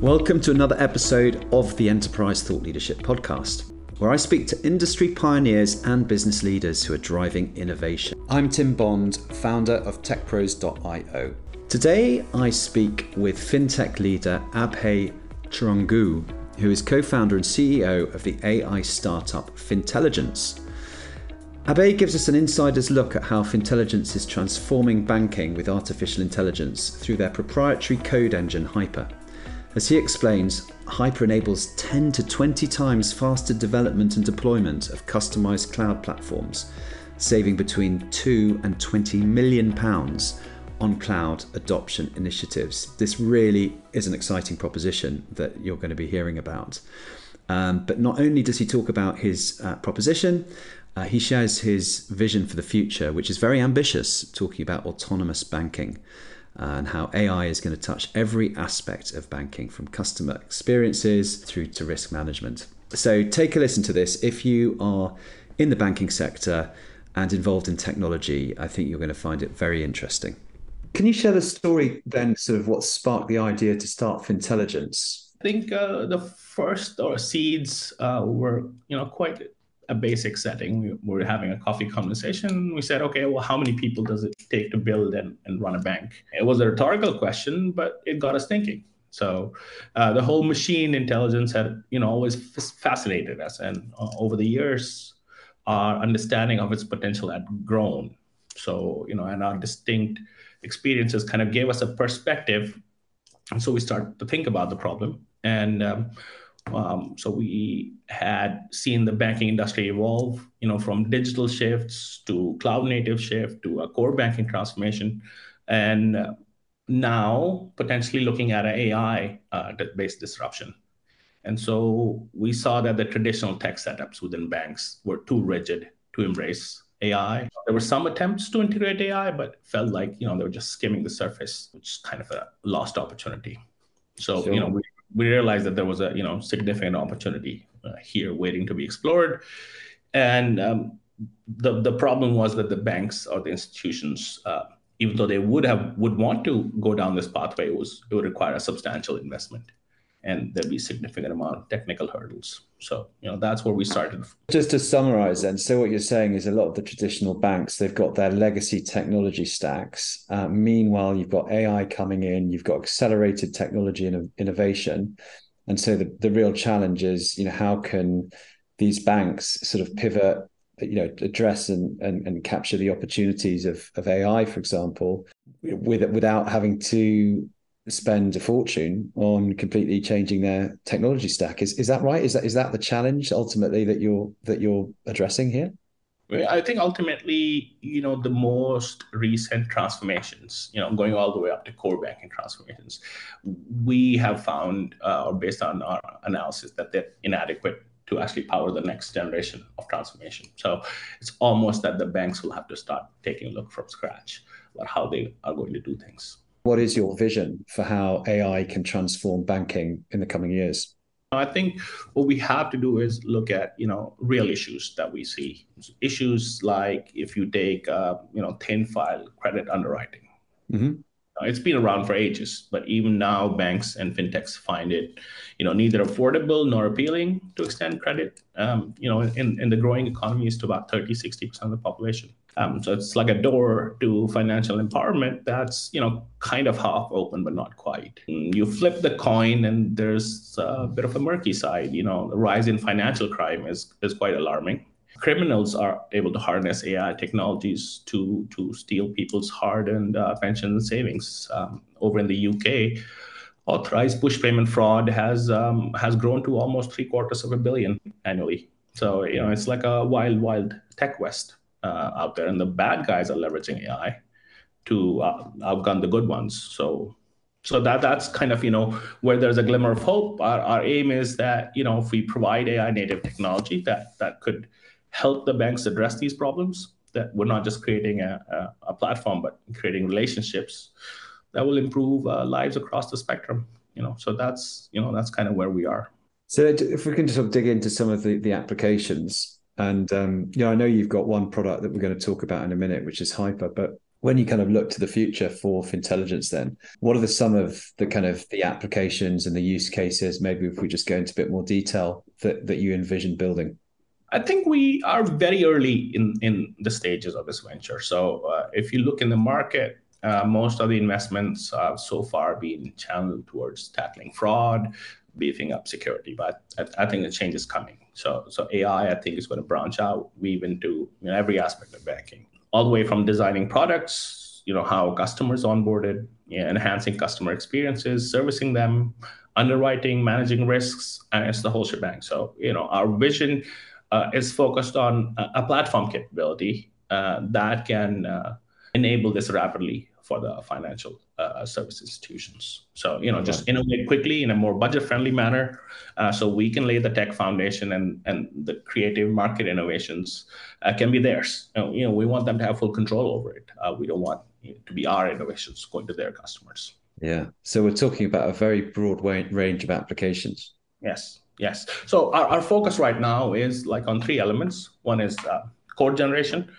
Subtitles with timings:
[0.00, 5.08] Welcome to another episode of the Enterprise Thought Leadership Podcast, where I speak to industry
[5.08, 8.18] pioneers and business leaders who are driving innovation.
[8.30, 11.34] I'm Tim Bond, founder of TechPros.io.
[11.68, 15.12] Today, I speak with fintech leader Abhay
[15.50, 16.24] Chrungoo,
[16.58, 20.60] who is co founder and CEO of the AI startup FintelligenX.
[21.66, 26.88] Abhay gives us an insider's look at how FintelligenX is transforming banking with artificial intelligence
[26.88, 29.06] through their proprietary code engine Hyper.
[29.76, 35.72] As he explains, Hyper enables 10 to 20 times faster development and deployment of customized
[35.72, 36.72] cloud platforms,
[37.18, 40.40] saving between 2 and 20 million pounds
[40.80, 42.96] on cloud adoption initiatives.
[42.96, 46.80] This really is an exciting proposition that you're going to be hearing about.
[47.48, 50.46] Um, but not only does he talk about his uh, proposition,
[50.96, 55.44] uh, he shares his vision for the future, which is very ambitious, talking about autonomous
[55.44, 55.98] banking
[56.56, 61.66] and how AI is going to touch every aspect of banking from customer experiences through
[61.66, 62.66] to risk management.
[62.90, 64.22] So take a listen to this.
[64.22, 65.14] If you are
[65.58, 66.70] in the banking sector
[67.14, 70.36] and involved in technology, I think you're going to find it very interesting.
[70.92, 75.28] Can you share the story then, sort of what sparked the idea to start FintelligenX?
[75.40, 79.40] I think uh, the first or seeds uh, were, you know, quite
[79.90, 80.80] a basic setting.
[80.82, 82.74] We were having a coffee conversation.
[82.74, 85.74] We said, okay, well, how many people does it take to build and, and run
[85.74, 86.24] a bank?
[86.32, 88.84] It was a rhetorical question, but it got us thinking.
[89.10, 89.52] So
[89.96, 94.36] uh, the whole machine intelligence had, you know, always f- fascinated us, and uh, over
[94.36, 95.14] the years,
[95.66, 98.14] our understanding of its potential had grown.
[98.56, 100.20] So you know, and our distinct
[100.62, 102.80] experiences kind of gave us a perspective,
[103.50, 105.26] and so we started to think about the problem.
[105.42, 106.10] And um,
[106.74, 112.56] um, so we had seen the banking industry evolve, you know, from digital shifts to
[112.60, 115.22] cloud native shift to a core banking transformation,
[115.68, 116.16] and
[116.88, 120.74] now potentially looking at an AI uh, based disruption.
[121.44, 126.22] And so we saw that the traditional tech setups within banks were too rigid to
[126.22, 127.48] embrace AI.
[127.66, 130.70] There were some attempts to integrate AI, but felt like you know they were just
[130.70, 133.58] skimming the surface, which is kind of a lost opportunity.
[134.18, 134.52] So sure.
[134.52, 134.82] you know we
[135.14, 138.84] we realized that there was a you know significant opportunity uh, here waiting to be
[138.84, 139.42] explored,
[140.14, 140.98] and um,
[141.48, 144.64] the the problem was that the banks or the institutions, uh,
[144.98, 148.14] even though they would have would want to go down this pathway, it was it
[148.14, 149.64] would require a substantial investment
[150.22, 152.62] and there'd be significant amount of technical hurdles.
[152.80, 154.24] So, you know, that's where we started.
[154.50, 157.76] Just to summarize then, so what you're saying is a lot of the traditional banks,
[157.76, 160.24] they've got their legacy technology stacks.
[160.30, 165.16] Uh, meanwhile, you've got AI coming in, you've got accelerated technology and innovation.
[165.68, 168.30] And so the, the real challenge is, you know, how can
[168.78, 170.38] these banks sort of pivot,
[170.80, 175.26] you know, address and, and, and capture the opportunities of, of AI, for example,
[175.62, 177.48] with, without having to
[177.90, 181.62] spend a fortune on completely changing their technology stack.
[181.62, 182.22] Is is that right?
[182.22, 185.72] Is that is that the challenge ultimately that you're that you're addressing here?
[186.32, 191.50] I think ultimately, you know, the most recent transformations, you know, going all the way
[191.50, 193.00] up to core banking transformations,
[193.84, 198.70] we have found, uh, or based on our analysis, that they're inadequate to actually power
[198.70, 200.46] the next generation of transformation.
[200.56, 200.82] So
[201.20, 204.86] it's almost that the banks will have to start taking a look from scratch about
[204.86, 206.38] how they are going to do things.
[206.62, 210.94] What is your vision for how AI can transform banking in the coming years?
[211.32, 211.80] I think
[212.14, 215.66] what we have to do is look at you know real issues that we see.
[216.00, 220.22] Issues like if you take uh, you know thin file credit underwriting.
[220.72, 220.92] Mm-hmm.
[221.42, 225.18] It's been around for ages, but even now banks and fintechs find it,
[225.58, 228.42] you know, neither affordable nor appealing to extend credit.
[228.56, 232.30] Um, you know, in, in the growing economies to about 30, 60% of the population.
[232.56, 237.08] Um, so it's like a door to financial empowerment that's you know kind of half
[237.10, 238.20] open but not quite.
[238.26, 241.92] You flip the coin and there's a bit of a murky side.
[241.92, 244.86] You know, the rise in financial crime is is quite alarming.
[245.18, 251.48] Criminals are able to harness AI technologies to to steal people's hard-earned uh, pension savings.
[251.52, 253.02] Um, over in the UK,
[253.66, 258.00] authorized push payment fraud has um, has grown to almost three quarters of a billion
[258.24, 258.70] annually.
[258.94, 262.66] So you know, it's like a wild, wild tech west uh, out there, and the
[262.66, 264.16] bad guys are leveraging AI
[264.86, 266.70] to uh, outgun the good ones.
[266.72, 267.16] So,
[267.62, 270.40] so that that's kind of you know where there's a glimmer of hope.
[270.40, 274.40] Our, our aim is that you know if we provide AI native technology that that
[274.40, 274.68] could
[275.10, 279.42] help the banks address these problems, that we're not just creating a, a, a platform,
[279.42, 280.90] but creating relationships
[281.52, 283.66] that will improve uh, lives across the spectrum.
[283.94, 286.10] You know, so that's you know that's kind of where we are.
[286.46, 290.12] So if we can just sort of dig into some of the, the applications, and
[290.12, 292.72] um, know, I know you've got one product that we're going to talk about in
[292.72, 293.68] a minute, which is Hyper.
[293.68, 297.28] But when you kind of look to the future for intelligence then what are the
[297.28, 301.08] some of the kind of the applications and the use cases maybe if we just
[301.08, 303.78] go into a bit more detail that, that you envision building
[304.32, 307.98] I think we are very early in, in the stages of this venture.
[307.98, 309.98] So uh, if you look in the market,
[310.46, 314.94] most of the investments have so far been channeled towards tackling fraud,
[315.38, 316.34] beefing up security.
[316.36, 317.98] But I, I, think the change is coming.
[318.14, 321.58] So so AI, I think, is going to branch out, weave into you know, every
[321.60, 326.60] aspect of banking all the way from designing products, you know, how customers onboarded, you
[326.60, 329.14] know, enhancing customer experiences, servicing them,
[329.56, 332.22] underwriting, managing risks, and it's the whole shebang.
[332.22, 333.64] So, you know, our vision
[334.12, 338.56] uh, is focused on a, a platform capability uh, that can uh,
[338.94, 342.86] enable this rapidly for the financial uh, service institutions.
[342.94, 345.80] So, you know, just innovate quickly in a more budget-friendly manner,
[346.16, 350.44] uh, so we can lay the tech foundation and and the creative market innovations
[350.82, 351.70] uh, can be theirs.
[351.74, 353.70] You know, you know, we want them to have full control over it.
[353.82, 356.94] Uh, we don't want it to be our innovations going to their customers.
[357.20, 357.46] Yeah.
[357.62, 360.74] So we're talking about a very broad range of applications.
[361.02, 361.40] Yes.
[361.58, 361.86] Yes.
[362.06, 364.90] So our, our focus right now is like on three elements.
[365.02, 365.62] One is uh,
[365.98, 366.70] code generation,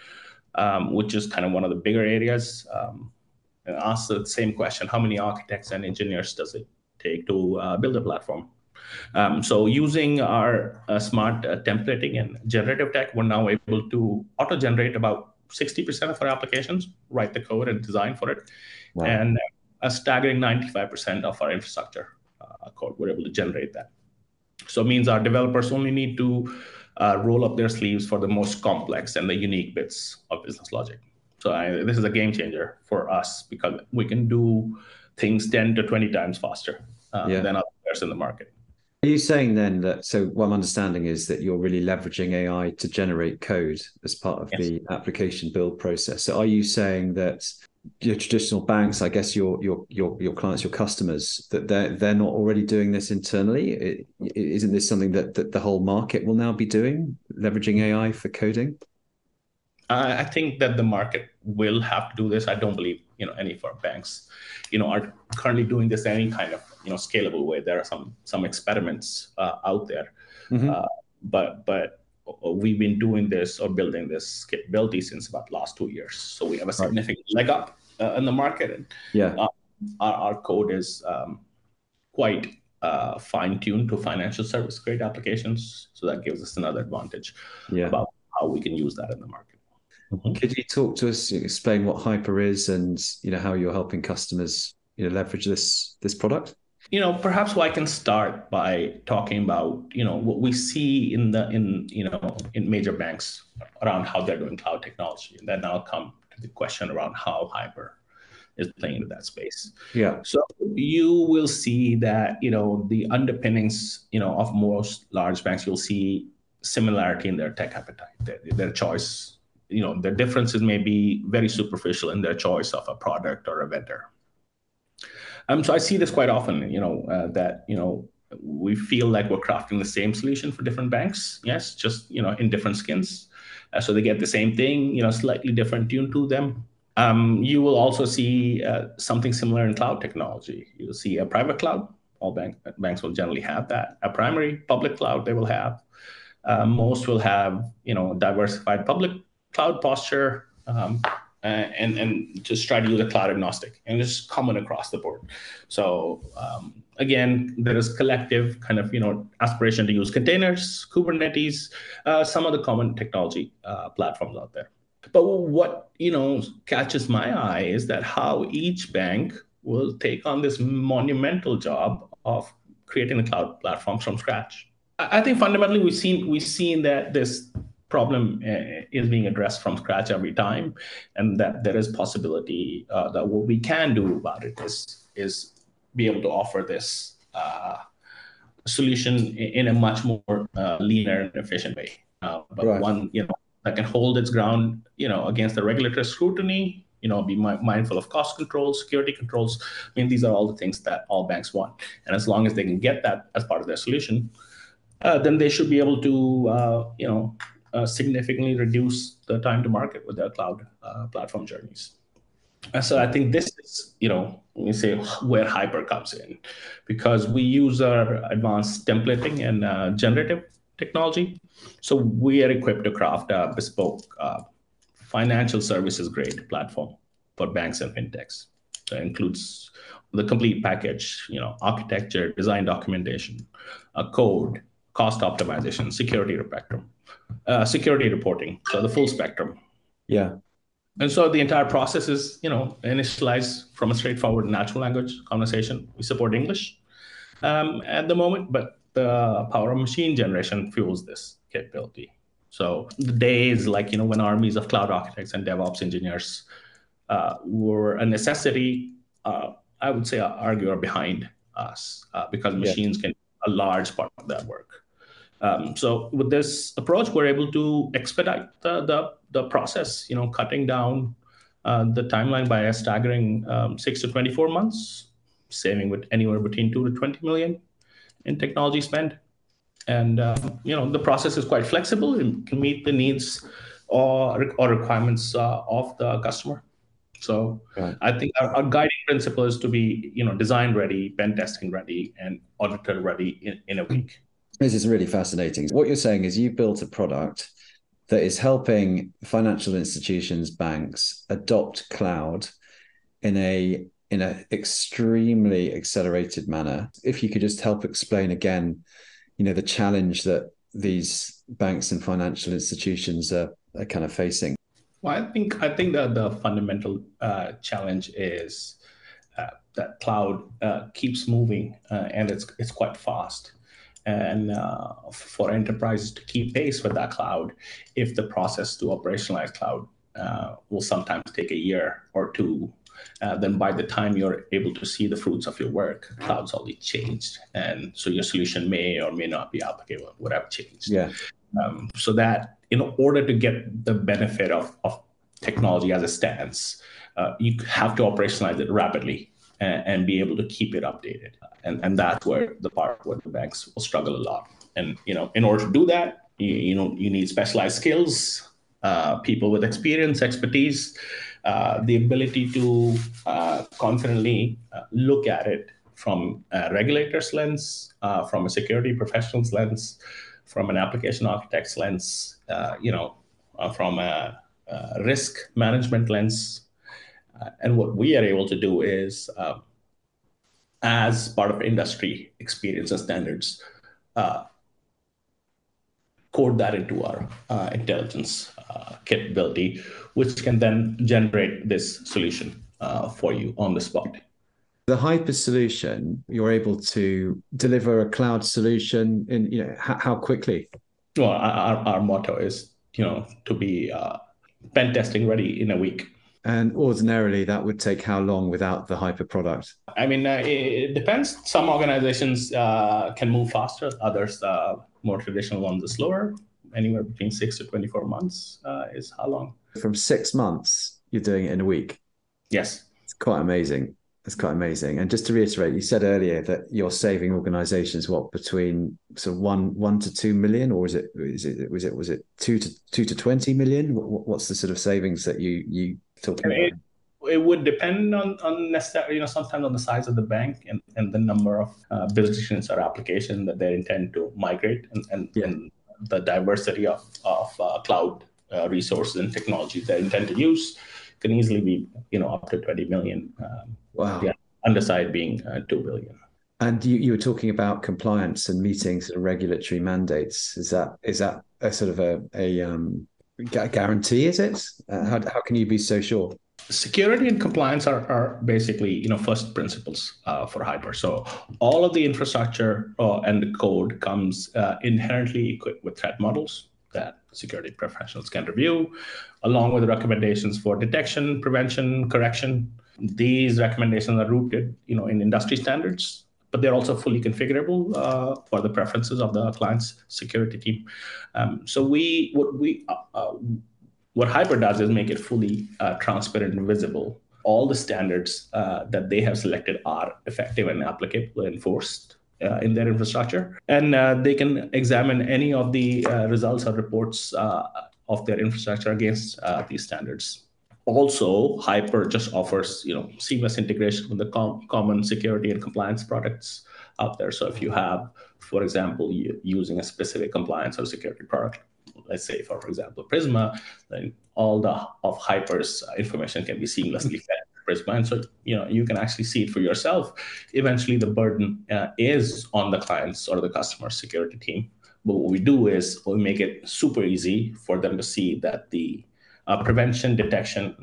[0.55, 2.67] um, which is kind of one of the bigger areas.
[2.73, 3.11] Um,
[3.65, 6.67] and ask the same question how many architects and engineers does it
[6.99, 8.49] take to uh, build a platform
[9.13, 14.25] um, so using our uh, smart uh, templating and generative tech we're now able to
[14.39, 18.49] auto generate about 60% of our applications write the code and design for it
[18.93, 19.05] wow.
[19.05, 19.37] and
[19.81, 22.09] a staggering 95% of our infrastructure
[22.39, 23.91] uh, code we're able to generate that
[24.67, 26.47] so it means our developers only need to
[27.23, 30.99] roll up their sleeves for the most complex and the unique bits of business logic
[31.41, 34.77] so I, this is a game changer for us because we can do
[35.17, 36.83] things 10 to 20 times faster
[37.13, 37.41] uh, yeah.
[37.41, 38.53] than others in the market.
[39.03, 42.69] Are you saying then that, so what I'm understanding is that you're really leveraging AI
[42.77, 44.61] to generate code as part of yes.
[44.61, 46.21] the application build process.
[46.21, 47.51] So are you saying that
[48.01, 52.15] your traditional banks, I guess your your your your clients, your customers, that they're they're
[52.15, 54.05] not already doing this internally?
[54.35, 58.29] Isn't this something that, that the whole market will now be doing, leveraging AI for
[58.29, 58.77] coding?
[59.89, 62.47] I think that the market will have to do this.
[62.47, 64.29] I don't believe you know any of our banks,
[64.71, 67.59] you know, are currently doing this in any kind of you know scalable way.
[67.59, 70.13] There are some some experiments uh, out there,
[70.49, 70.69] mm-hmm.
[70.69, 70.85] uh,
[71.23, 72.00] but but
[72.43, 76.15] we've been doing this or building this capability since about last two years.
[76.15, 77.47] So we have a significant right.
[77.47, 79.47] leg up uh, in the market, and yeah, uh,
[79.99, 81.39] our, our code is um,
[82.13, 85.89] quite uh, fine tuned to financial service grade applications.
[85.93, 87.35] So that gives us another advantage
[87.71, 87.87] yeah.
[87.87, 88.09] about
[88.39, 89.59] how we can use that in the market.
[90.11, 90.33] Mm-hmm.
[90.33, 94.01] Could you talk to us, explain what Hyper is, and you know how you're helping
[94.01, 96.55] customers, you know, leverage this this product?
[96.91, 101.31] You know, perhaps I can start by talking about you know what we see in
[101.31, 103.43] the in you know in major banks
[103.81, 107.49] around how they're doing cloud technology, and then I'll come to the question around how
[107.53, 107.97] Hyper
[108.57, 109.71] is playing into that space.
[109.93, 110.19] Yeah.
[110.23, 110.43] So
[110.75, 115.65] you will see that you know the underpinnings you know of most large banks.
[115.65, 116.27] You'll see
[116.61, 119.37] similarity in their tech appetite, their, their choice
[119.69, 123.61] you know the differences may be very superficial in their choice of a product or
[123.61, 124.09] a vendor
[125.51, 128.07] um, so i see this quite often you know uh, that you know
[128.41, 132.35] we feel like we're crafting the same solution for different banks yes just you know
[132.39, 133.27] in different skins.
[133.73, 136.65] Uh, so they get the same thing you know slightly different tune to them.
[136.97, 140.67] Um, you will also see uh, something similar in cloud technology.
[140.77, 141.87] You'll see a private cloud.
[142.19, 143.97] All bank, banks will generally have that.
[144.03, 145.81] A primary public cloud they will have.
[146.43, 149.11] Uh, most will have you know diversified public
[149.53, 150.47] cloud posture.
[150.67, 151.01] Um,
[151.43, 155.21] and and just try to use a cloud agnostic and just common across the board.
[155.67, 161.71] So um, again, there is collective kind of you know aspiration to use containers, Kubernetes,
[162.05, 164.69] uh, some of the common technology uh, platforms out there.
[165.11, 169.33] But what you know catches my eye is that how each bank
[169.63, 172.51] will take on this monumental job of
[172.85, 174.67] creating a cloud platform from scratch.
[174.99, 177.50] I think fundamentally we've seen we've seen that this
[177.91, 180.73] problem uh, is being addressed from scratch every time,
[181.17, 185.53] and that there is possibility uh, that what we can do about it is is
[185.95, 187.77] be able to offer this uh,
[188.65, 192.81] solution in a much more uh, leaner and efficient way, uh, but right.
[192.81, 196.87] one you know that can hold its ground, you know, against the regulatory scrutiny.
[197.03, 199.57] You know, be mi- mindful of cost controls, security controls.
[199.87, 201.73] I mean, these are all the things that all banks want,
[202.05, 204.29] and as long as they can get that as part of their solution,
[205.01, 206.13] uh, then they should be able to,
[206.49, 207.35] uh, you know,
[207.85, 211.91] significantly reduce the time to market with their cloud uh, platform journeys.
[212.73, 216.37] And so I think this is, you know, we say where Hyper comes in,
[216.85, 220.43] because we use our advanced templating and uh, generative
[220.77, 221.39] technology.
[221.81, 224.41] So we are equipped to craft a bespoke uh,
[225.05, 226.95] financial services grade platform
[227.37, 228.47] for banks and fintechs.
[228.91, 229.71] It includes
[230.13, 233.47] the complete package, you know, architecture, design documentation,
[233.95, 234.61] a code,
[234.93, 236.89] cost optimization, security spectrum,
[237.47, 239.59] uh, security reporting, so the full spectrum.
[240.07, 240.35] Yeah.
[240.99, 245.87] And so the entire process is, you know, initialized from a straightforward natural language conversation.
[245.95, 246.77] We support English
[247.41, 252.11] um, at the moment, but the power of machine generation fuels this capability.
[252.49, 256.43] So the days like, you know, when armies of cloud architects and DevOps engineers
[257.07, 258.91] uh, were a necessity,
[259.23, 263.09] uh, I would say argue are behind us uh, because machines yeah.
[263.09, 263.13] can
[263.45, 264.69] a large part of that work.
[265.41, 270.27] Um, so with this approach, we're able to expedite the, the, the process, you know,
[270.27, 271.15] cutting down
[271.65, 275.07] uh, the timeline by a staggering um, six to 24 months,
[275.49, 277.59] saving with anywhere between two to 20 million
[278.25, 279.17] in technology spend.
[279.87, 283.43] And, uh, you know, the process is quite flexible and can meet the needs
[283.87, 286.63] or, or requirements uh, of the customer.
[287.21, 287.95] So right.
[288.01, 291.71] I think our, our, guiding principle is to be, you know, design ready, pen testing
[291.71, 294.21] ready, and auditor ready in, in a week.
[294.59, 295.69] This is really fascinating.
[295.69, 297.51] What you're saying is you built a product
[298.09, 302.47] that is helping financial institutions, banks adopt cloud
[303.21, 306.91] in a in an extremely accelerated manner.
[307.03, 308.83] If you could just help explain again,
[309.37, 314.55] you know, the challenge that these banks and financial institutions are, are kind of facing.
[315.01, 318.75] Well, I think I think that the fundamental uh, challenge is
[319.37, 323.53] uh, that cloud uh, keeps moving uh, and it's it's quite fast.
[324.05, 327.53] And uh, for enterprises to keep pace with that cloud
[327.95, 332.71] if the process to operationalize cloud uh, will sometimes take a year or two
[333.21, 336.53] uh, then by the time you're able to see the fruits of your work cloud's
[336.53, 340.89] already changed and so your solution may or may not be applicable would have changed
[340.89, 341.09] yeah
[341.63, 345.01] um, so that in order to get the benefit of, of
[345.41, 346.81] technology as it stands
[347.17, 349.31] uh, you have to operationalize it rapidly
[349.61, 351.33] and, and be able to keep it updated.
[351.63, 354.49] And, and that's where the part where the banks will struggle a lot.
[354.75, 358.49] And you know, in order to do that, you, you know, you need specialized skills,
[358.83, 360.97] uh, people with experience, expertise,
[361.43, 362.95] uh, the ability to
[363.25, 369.53] uh, confidently uh, look at it from a regulator's lens, uh, from a security professional's
[369.53, 369.99] lens,
[370.45, 372.37] from an application architect's lens,
[372.81, 373.15] you know,
[373.75, 376.61] from a, a risk management lens,
[377.61, 379.29] and what we are able to do is,
[380.81, 383.61] as part of industry experience and standards,
[386.31, 388.51] code that into our uh, intelligence
[389.05, 389.81] capability,
[390.13, 394.17] which can then generate this solution uh, for you on the spot.
[394.87, 400.15] The Hyper solution, you're able to deliver a cloud solution in you know how, how
[400.15, 400.69] quickly?
[401.17, 404.17] Well, our, our motto is you know to be uh,
[404.73, 406.07] pen testing ready in a week.
[406.43, 409.75] And ordinarily, that would take how long without the hyper product?
[409.95, 411.37] I mean, uh, it depends.
[411.45, 416.33] Some organizations uh, can move faster, others, uh, more traditional ones, are slower.
[416.75, 419.55] Anywhere between six to 24 months uh, is how long?
[419.81, 421.99] From six months, you're doing it in a week.
[422.49, 422.85] Yes.
[423.03, 423.95] It's quite amazing.
[424.25, 424.99] It's quite amazing.
[424.99, 429.41] And just to reiterate, you said earlier that you're saving organizations what between sort of
[429.41, 432.59] one one to two million, or is it is it was it was it two
[432.59, 433.95] to two to twenty million?
[433.95, 436.73] What's the sort of savings that you you talking it,
[437.29, 440.65] it would depend on on necessarily you know sometimes on the size of the bank
[440.67, 442.07] and, and the number of uh,
[442.69, 445.45] or applications that they intend to migrate and and, yeah.
[445.45, 445.71] and
[446.09, 450.77] the diversity of of uh, cloud uh, resources and technologies they intend to use
[451.19, 454.33] can easily be you know up to 20 million um, wow the
[454.65, 456.15] underside being uh, 2 billion
[456.59, 460.95] and you, you were talking about compliance and meeting sort of regulatory mandates is that
[461.03, 463.07] is that a sort of a, a um,
[463.45, 464.63] guarantee is it?
[464.89, 466.33] Uh, how, how can you be so sure?
[466.69, 470.93] Security and compliance are, are basically you know first principles uh, for Hyper.
[470.93, 471.25] So
[471.59, 476.67] all of the infrastructure uh, and the code comes uh, inherently equipped with threat models
[476.93, 478.93] that security professionals can review,
[479.43, 482.71] along with recommendations for detection, prevention, correction.
[482.99, 488.35] These recommendations are rooted you know in industry standards but they're also fully configurable uh,
[488.49, 490.85] for the preferences of the client's security team.
[491.33, 493.33] Um, so we what we uh, uh,
[494.13, 497.21] what Hyper does is make it fully uh, transparent and visible.
[497.43, 502.73] All the standards uh, that they have selected are effective and applicable enforced uh, in
[502.73, 503.93] their infrastructure, and
[504.25, 509.39] they can examine any of the results or reports of their infrastructure against
[509.69, 510.43] these standards.
[510.85, 516.03] Also hyper just offers you know seamless integration with the com- common security and compliance
[516.03, 516.63] products
[516.99, 517.31] out there.
[517.31, 519.11] So if you have for example
[519.43, 521.59] using a specific compliance or security product
[522.07, 527.41] let's say for example Prisma, then all the of Hyper's information can be seamlessly fed
[527.53, 530.13] to Prisma, and so you know you can actually see it for yourself.
[530.53, 534.69] Eventually, the burden uh, is on the clients or the customer security team.
[535.03, 538.69] But what we do is we make it super easy for them to see that
[538.69, 539.03] the
[539.47, 540.75] uh, prevention detection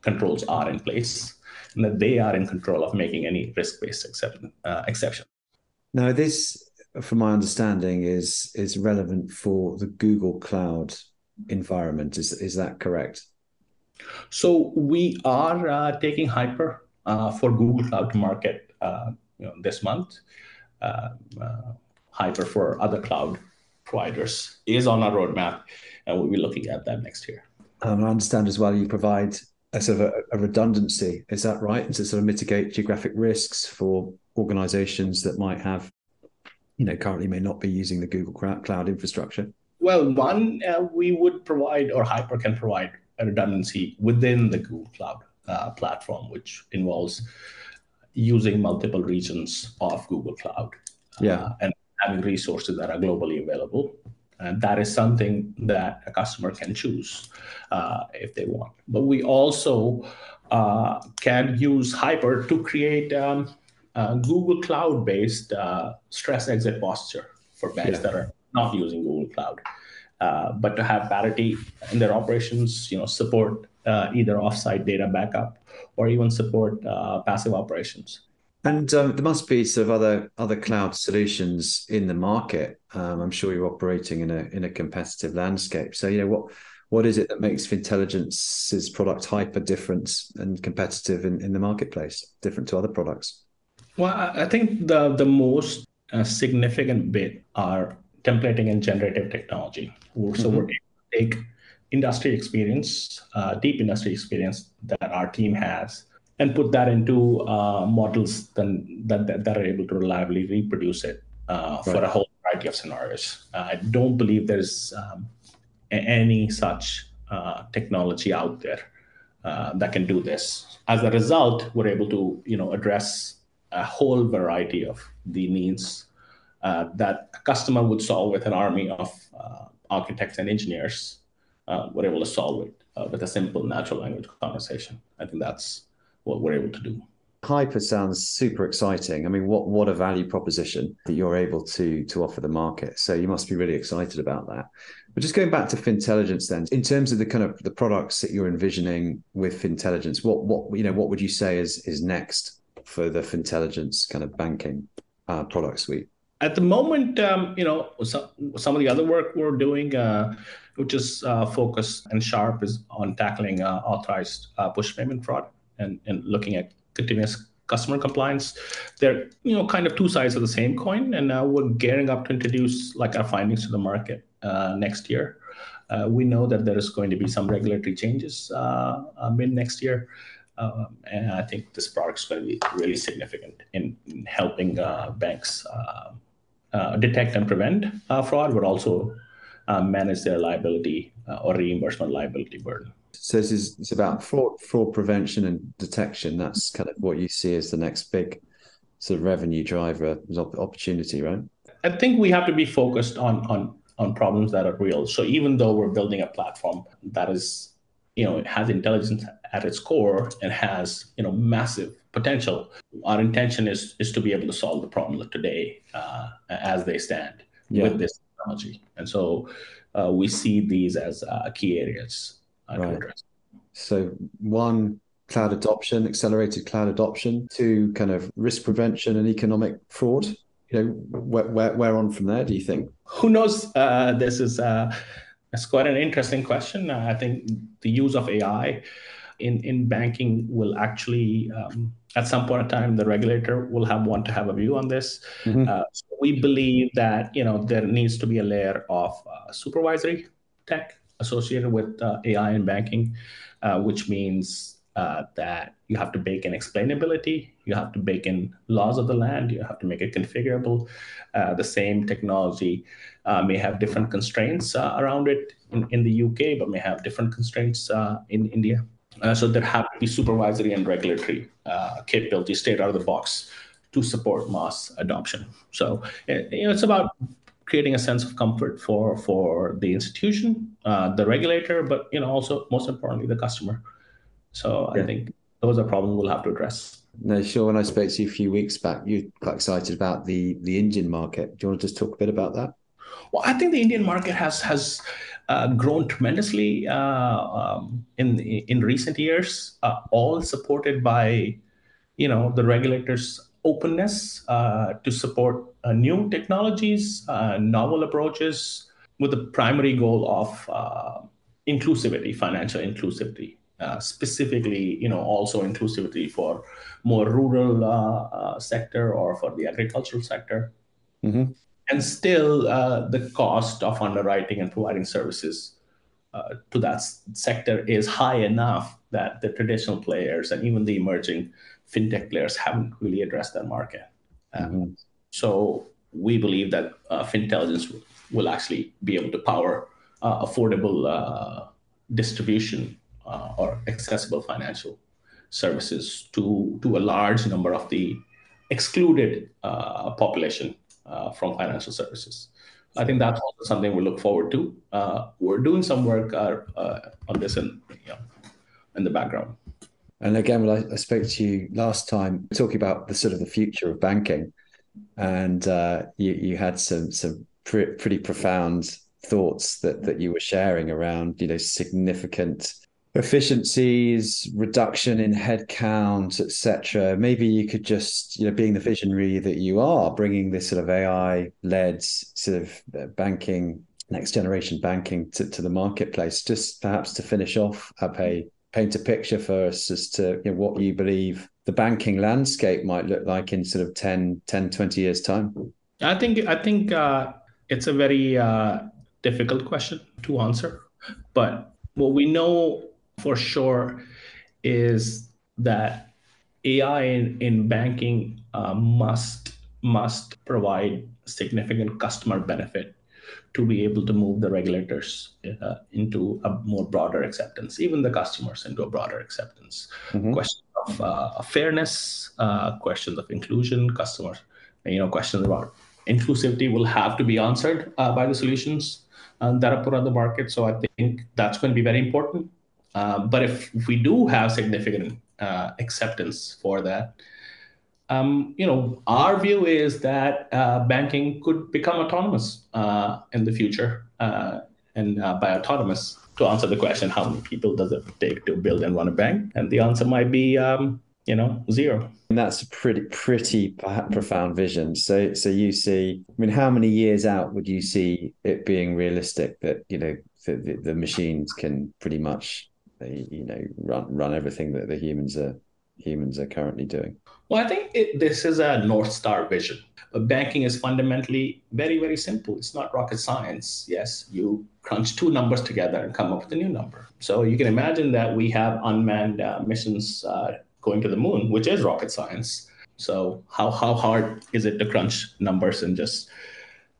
[0.00, 1.34] controls are in place
[1.74, 5.24] and that they are in control of making any risk-based exception, uh, exception.
[5.94, 6.70] Now, this,
[7.00, 10.94] from my understanding, is is relevant for the Google Cloud
[11.48, 12.18] environment.
[12.18, 13.22] Is is that correct?
[14.30, 19.54] So we are uh, taking Hyper uh, for Google Cloud to market uh, you know,
[19.62, 20.18] this month.
[20.80, 21.72] Uh, uh,
[22.10, 23.38] Hyper for other cloud
[23.84, 25.62] providers is on our roadmap,
[26.06, 27.44] and we'll be looking at that next year.
[27.80, 29.36] Um, I understand as well you provide
[29.72, 31.24] a sort of a, a redundancy.
[31.30, 31.90] Is that right?
[31.90, 35.90] To sort of mitigate geographic risks for organizations that might have,
[36.82, 39.48] you know, currently may not be using the Google Cloud infrastructure?
[39.78, 44.90] Well, one, uh, we would provide, or Hyper can provide a redundancy within the Google
[44.96, 47.22] Cloud uh, platform, which involves
[48.14, 50.70] using multiple regions of Google Cloud.
[51.20, 51.48] Uh, yeah.
[51.60, 53.94] and having resources that are globally available.
[54.40, 57.28] And that is something that a customer can choose
[57.70, 58.72] uh, if they want.
[58.88, 60.04] But we also
[60.50, 63.54] uh, can use Hyper to create um,
[63.94, 67.98] Google Cloud based uh, stress exit posture for banks yeah.
[67.98, 69.60] that are not using Google Cloud.
[70.20, 71.56] Uh, but to have parity
[71.90, 75.58] in their operations, you know, support uh, either offsite data backup
[75.96, 78.20] or even support uh, passive operations.
[78.64, 82.80] And um, there must be sort of other other cloud solutions in the market.
[82.94, 85.96] Um, I'm sure you're operating in a in a competitive landscape.
[85.96, 86.52] So you know what
[86.90, 92.34] what is it that makes FintelligenX's product hyper different and competitive in, in the marketplace,
[92.42, 93.42] different to other products?
[93.96, 99.94] Well, I think the the most uh, significant bit are templating and generative technology.
[100.14, 100.56] So mm-hmm.
[100.56, 101.34] we're able to take
[101.90, 106.04] industry experience, uh, deep industry experience that our team has,
[106.38, 111.04] and put that into uh, models then, that, that, that, are able to reliably reproduce
[111.04, 111.92] it uh, right.
[111.92, 113.44] for a whole variety of scenarios.
[113.52, 115.28] I don't believe there's um,
[115.90, 118.80] any such uh, technology out there
[119.44, 120.78] uh, that can do this.
[120.88, 123.36] As a result, we're able to you know address
[123.72, 126.06] a whole variety of the needs
[126.62, 131.18] uh, that a customer would solve with an army of uh, architects and engineers
[131.68, 135.00] uh, were able to solve it uh, with a simple natural language conversation.
[135.18, 135.82] I think that's
[136.24, 137.02] what we're able to do.
[137.44, 139.26] Hyper sounds super exciting.
[139.26, 143.00] I mean, what what a value proposition that you're able to to offer the market.
[143.00, 144.66] So you must be really excited about that.
[145.12, 148.20] But just going back to FintelligenX, then, in terms of the kind of the products
[148.20, 152.00] that you're envisioning with FintelligenX, what what you know, what would you say is is
[152.00, 154.88] next for the intelligence kind of banking
[155.28, 156.08] uh, product suite?
[156.42, 160.34] at the moment, um, you know, some, some of the other work we're doing, uh,
[160.74, 165.46] which is uh, focused and sharp, is on tackling uh, authorized uh, push payment fraud
[165.78, 168.58] and, and looking at continuous customer compliance.
[168.98, 171.14] They're, you know, kind of two sides of the same coin.
[171.14, 175.08] And now we're gearing up to introduce like our findings to the market uh, next
[175.08, 175.38] year.
[175.90, 178.50] Uh, we know that there is going to be some regulatory changes
[179.36, 180.08] mid next year.
[180.58, 184.76] Um, and I think this product is going to be really significant in, in helping
[185.18, 185.66] banks
[186.72, 189.14] uh, detect and prevent uh, fraud, but also
[189.68, 191.12] uh, manage their liability
[191.42, 192.92] or reimbursement liability burden.
[193.12, 196.38] So this is it's about fraud, fraud prevention and detection.
[196.38, 198.40] That's kind of what you see as the next big
[199.00, 200.18] sort of revenue driver
[200.58, 201.40] opportunity, right?
[201.84, 205.06] I think we have to be focused on on on problems that are real.
[205.06, 207.74] So even though we're building a platform that is,
[208.16, 212.70] you know, has intelligence at its core and has, you know, massive potential.
[213.04, 216.98] Our intention is is to be able to solve the problem today uh, as they
[216.98, 217.84] stand yeah.
[217.84, 219.48] with this technology, and so
[219.98, 222.90] uh, we see these as uh, key areas uh, right.
[222.90, 223.24] to address.
[223.72, 224.10] So
[224.40, 230.26] one cloud adoption, accelerated cloud adoption, two kind of risk prevention and economic fraud.
[230.70, 232.44] You know, where where, where on from there?
[232.44, 232.90] Do you think?
[233.04, 233.70] Who knows?
[233.74, 234.60] Uh, this is.
[235.54, 236.90] It's quite an interesting question.
[236.90, 237.46] I think
[237.82, 238.82] the use of AI
[239.38, 244.06] in, in banking will actually um, at some point in time the regulator will have
[244.06, 245.24] want to have a view on this.
[245.44, 245.68] Mm-hmm.
[245.68, 249.52] uh, so we believe that you know there needs to be a layer of uh,
[249.52, 250.26] supervisory
[250.66, 253.14] tech associated with uh, ai in banking
[253.62, 258.26] uh, which means uh, that you have to bake in explainability you have to bake
[258.26, 260.86] in laws of the land you have to make it configurable.
[261.32, 262.84] Uh, the same technology
[263.46, 267.90] may have different constraints around it in, in the uk but may have different constraints
[268.28, 268.84] in india
[269.20, 273.04] uh, so there have to be supervisory and regulatory uh, capabilities straight out of the
[273.04, 273.50] box
[273.92, 275.46] to support mass adoption.
[275.70, 277.10] So you know, it's about
[277.66, 282.30] creating a sense of comfort for for the institution, uh, the regulator, but you know
[282.30, 283.82] also most importantly the customer.
[284.52, 285.02] So yeah.
[285.02, 287.02] I think those are problems we'll have to address.
[287.20, 287.66] No, sure.
[287.66, 290.58] When I spoke to you a few weeks back, you were quite excited about the
[290.62, 291.58] the Indian market.
[291.58, 292.74] Do you want to just talk a bit about that?
[293.32, 295.00] Well, I think the Indian market has has
[295.76, 301.56] grown tremendously uh, um, in in recent years, uh, all supported by
[302.16, 309.30] you know the regulators' openness uh, to support uh, new technologies, uh, novel approaches, with
[309.30, 310.48] the primary goal of
[311.68, 313.56] inclusivity, financial inclusivity.
[313.98, 316.62] specifically, you know, also inclusivity for
[317.02, 320.72] more rural sector or for the agricultural sector.
[321.24, 321.52] Mm-hmm
[321.88, 325.74] and still uh, the cost of underwriting and providing services
[326.34, 331.52] uh, to that sector is high enough that the traditional players and even the emerging
[331.92, 334.08] fintech players haven't really addressed that market.
[334.54, 334.92] Um, mm-hmm.
[335.30, 339.88] So we believe that uh, FintelligenX will actually be able to power
[340.22, 341.66] uh, affordable uh,
[342.14, 344.98] distribution uh, or accessible financial
[345.50, 348.16] services to to a large number of the
[348.70, 350.81] excluded population uh,
[351.38, 352.48] from financial services.
[352.96, 354.76] I think that's also something we look forward to.
[354.92, 358.18] Uh, we're doing some work uh, uh, on this in, you know,
[358.96, 359.56] in the background.
[360.20, 363.40] And again, well, I, I, spoke to you last time talking about the sort of
[363.40, 364.52] the future of banking,
[365.16, 370.40] and uh, you, you had some some pre- pretty profound thoughts that that you were
[370.40, 372.74] sharing around you know significant
[373.14, 377.16] efficiencies, reduction in headcount, etc.
[377.16, 380.82] Maybe you could just, you know, being the visionary that you are, bringing this sort
[380.82, 386.42] of AI-led sort of uh, banking, next generation banking to, to the marketplace.
[386.42, 390.56] Just perhaps to finish off, Abhay, paint a picture for us as to you know,
[390.56, 395.00] what you believe the banking landscape might look like in sort of 10, 10 20
[395.00, 395.72] years time.
[396.00, 397.34] I think I think uh,
[397.68, 398.80] it's a very uh,
[399.22, 400.80] difficult question to answer,
[401.34, 402.82] but what we know
[403.22, 404.02] for sure
[404.64, 406.10] is that
[406.64, 412.94] AI in, in banking uh, must must provide significant customer benefit
[413.54, 415.30] to be able to move the regulators
[415.60, 419.88] uh, into a more broader acceptance, even the customers into a broader acceptance.
[420.12, 420.32] Mm-hmm.
[420.32, 424.38] Questions of uh, fairness, uh, questions of inclusion, customers,
[424.86, 425.74] you know, questions about
[426.08, 429.02] inclusivity will have to be answered uh, by the solutions
[429.40, 430.50] uh, that are put on the market.
[430.50, 432.50] So I think that's going to be very important.
[432.94, 437.14] Um, but if, we do have significant uh, acceptance for that,
[438.08, 443.52] um, you know, our view is that uh, banking could become autonomous uh, in the
[443.52, 444.04] future.
[444.20, 444.60] Uh,
[444.94, 448.56] and uh, by autonomous, to answer the question, how many people does it take to
[448.56, 449.52] build and run a bank?
[449.54, 452.10] And the answer might be, um, you know, zero.
[452.28, 453.70] And that's a pretty, pretty
[454.10, 454.94] profound vision.
[454.94, 458.94] So, so you see, I mean, how many years out would you see it being
[458.94, 462.70] realistic that you know the, the machines can pretty much
[463.02, 465.54] they you know run run everything that the humans are
[465.96, 467.16] humans are currently doing?
[467.48, 469.78] Well, I think it, this is a North Star vision.
[470.12, 472.56] But banking is fundamentally very, very simple.
[472.56, 473.86] It's not rocket science.
[473.88, 477.08] Yes, you crunch two numbers together and come up with a new number.
[477.20, 481.50] So you can imagine that we have unmanned uh, missions uh, going to the moon,
[481.50, 482.68] which is rocket science.
[482.96, 486.28] So how how hard is it to crunch numbers and just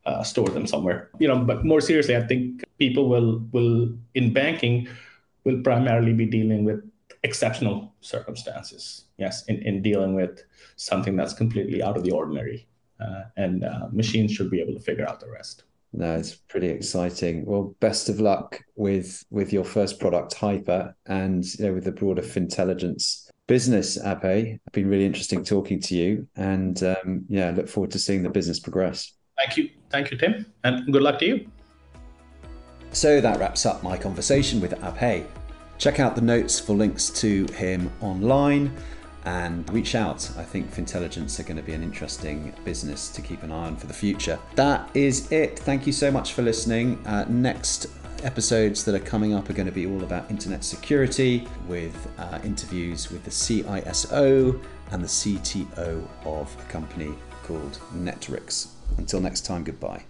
[0.07, 1.11] uh, store them somewhere?
[1.19, 4.89] You know, but more seriously, I think people will will in banking
[5.45, 6.83] will primarily be dealing with
[7.23, 9.05] exceptional circumstances.
[9.19, 10.43] Yes, in, in dealing with
[10.77, 12.67] something that's completely out of the ordinary.
[13.01, 15.65] Uh, and uh, machines should be able to figure out the rest.
[15.93, 17.45] No, it's pretty exciting.
[17.45, 21.93] Well, best of luck with with your first product, Hyper, and you know, with the
[21.93, 24.55] broader FintelligenX business, Abhay.
[24.55, 28.31] It's been really interesting talking to you, and um, yeah, look forward to seeing the
[28.31, 29.13] business progress.
[29.37, 31.47] Thank you, thank you, Tim, and good luck to you.
[32.93, 35.27] So that wraps up my conversation with Abhay.
[35.79, 38.75] Check out the notes for links to him online
[39.25, 40.31] and reach out.
[40.37, 43.77] I think FintelligenX are going to be an interesting business to keep an eye on
[43.77, 44.39] for the future.
[44.55, 45.59] That is it.
[45.59, 47.05] Thank you so much for listening.
[47.07, 47.87] Uh, next
[48.23, 52.39] episodes that are coming up are going to be all about internet security with uh,
[52.45, 58.69] interviews with the CISO and the CTO of a company called Netrix.
[58.99, 60.05] Until next time, goodbye.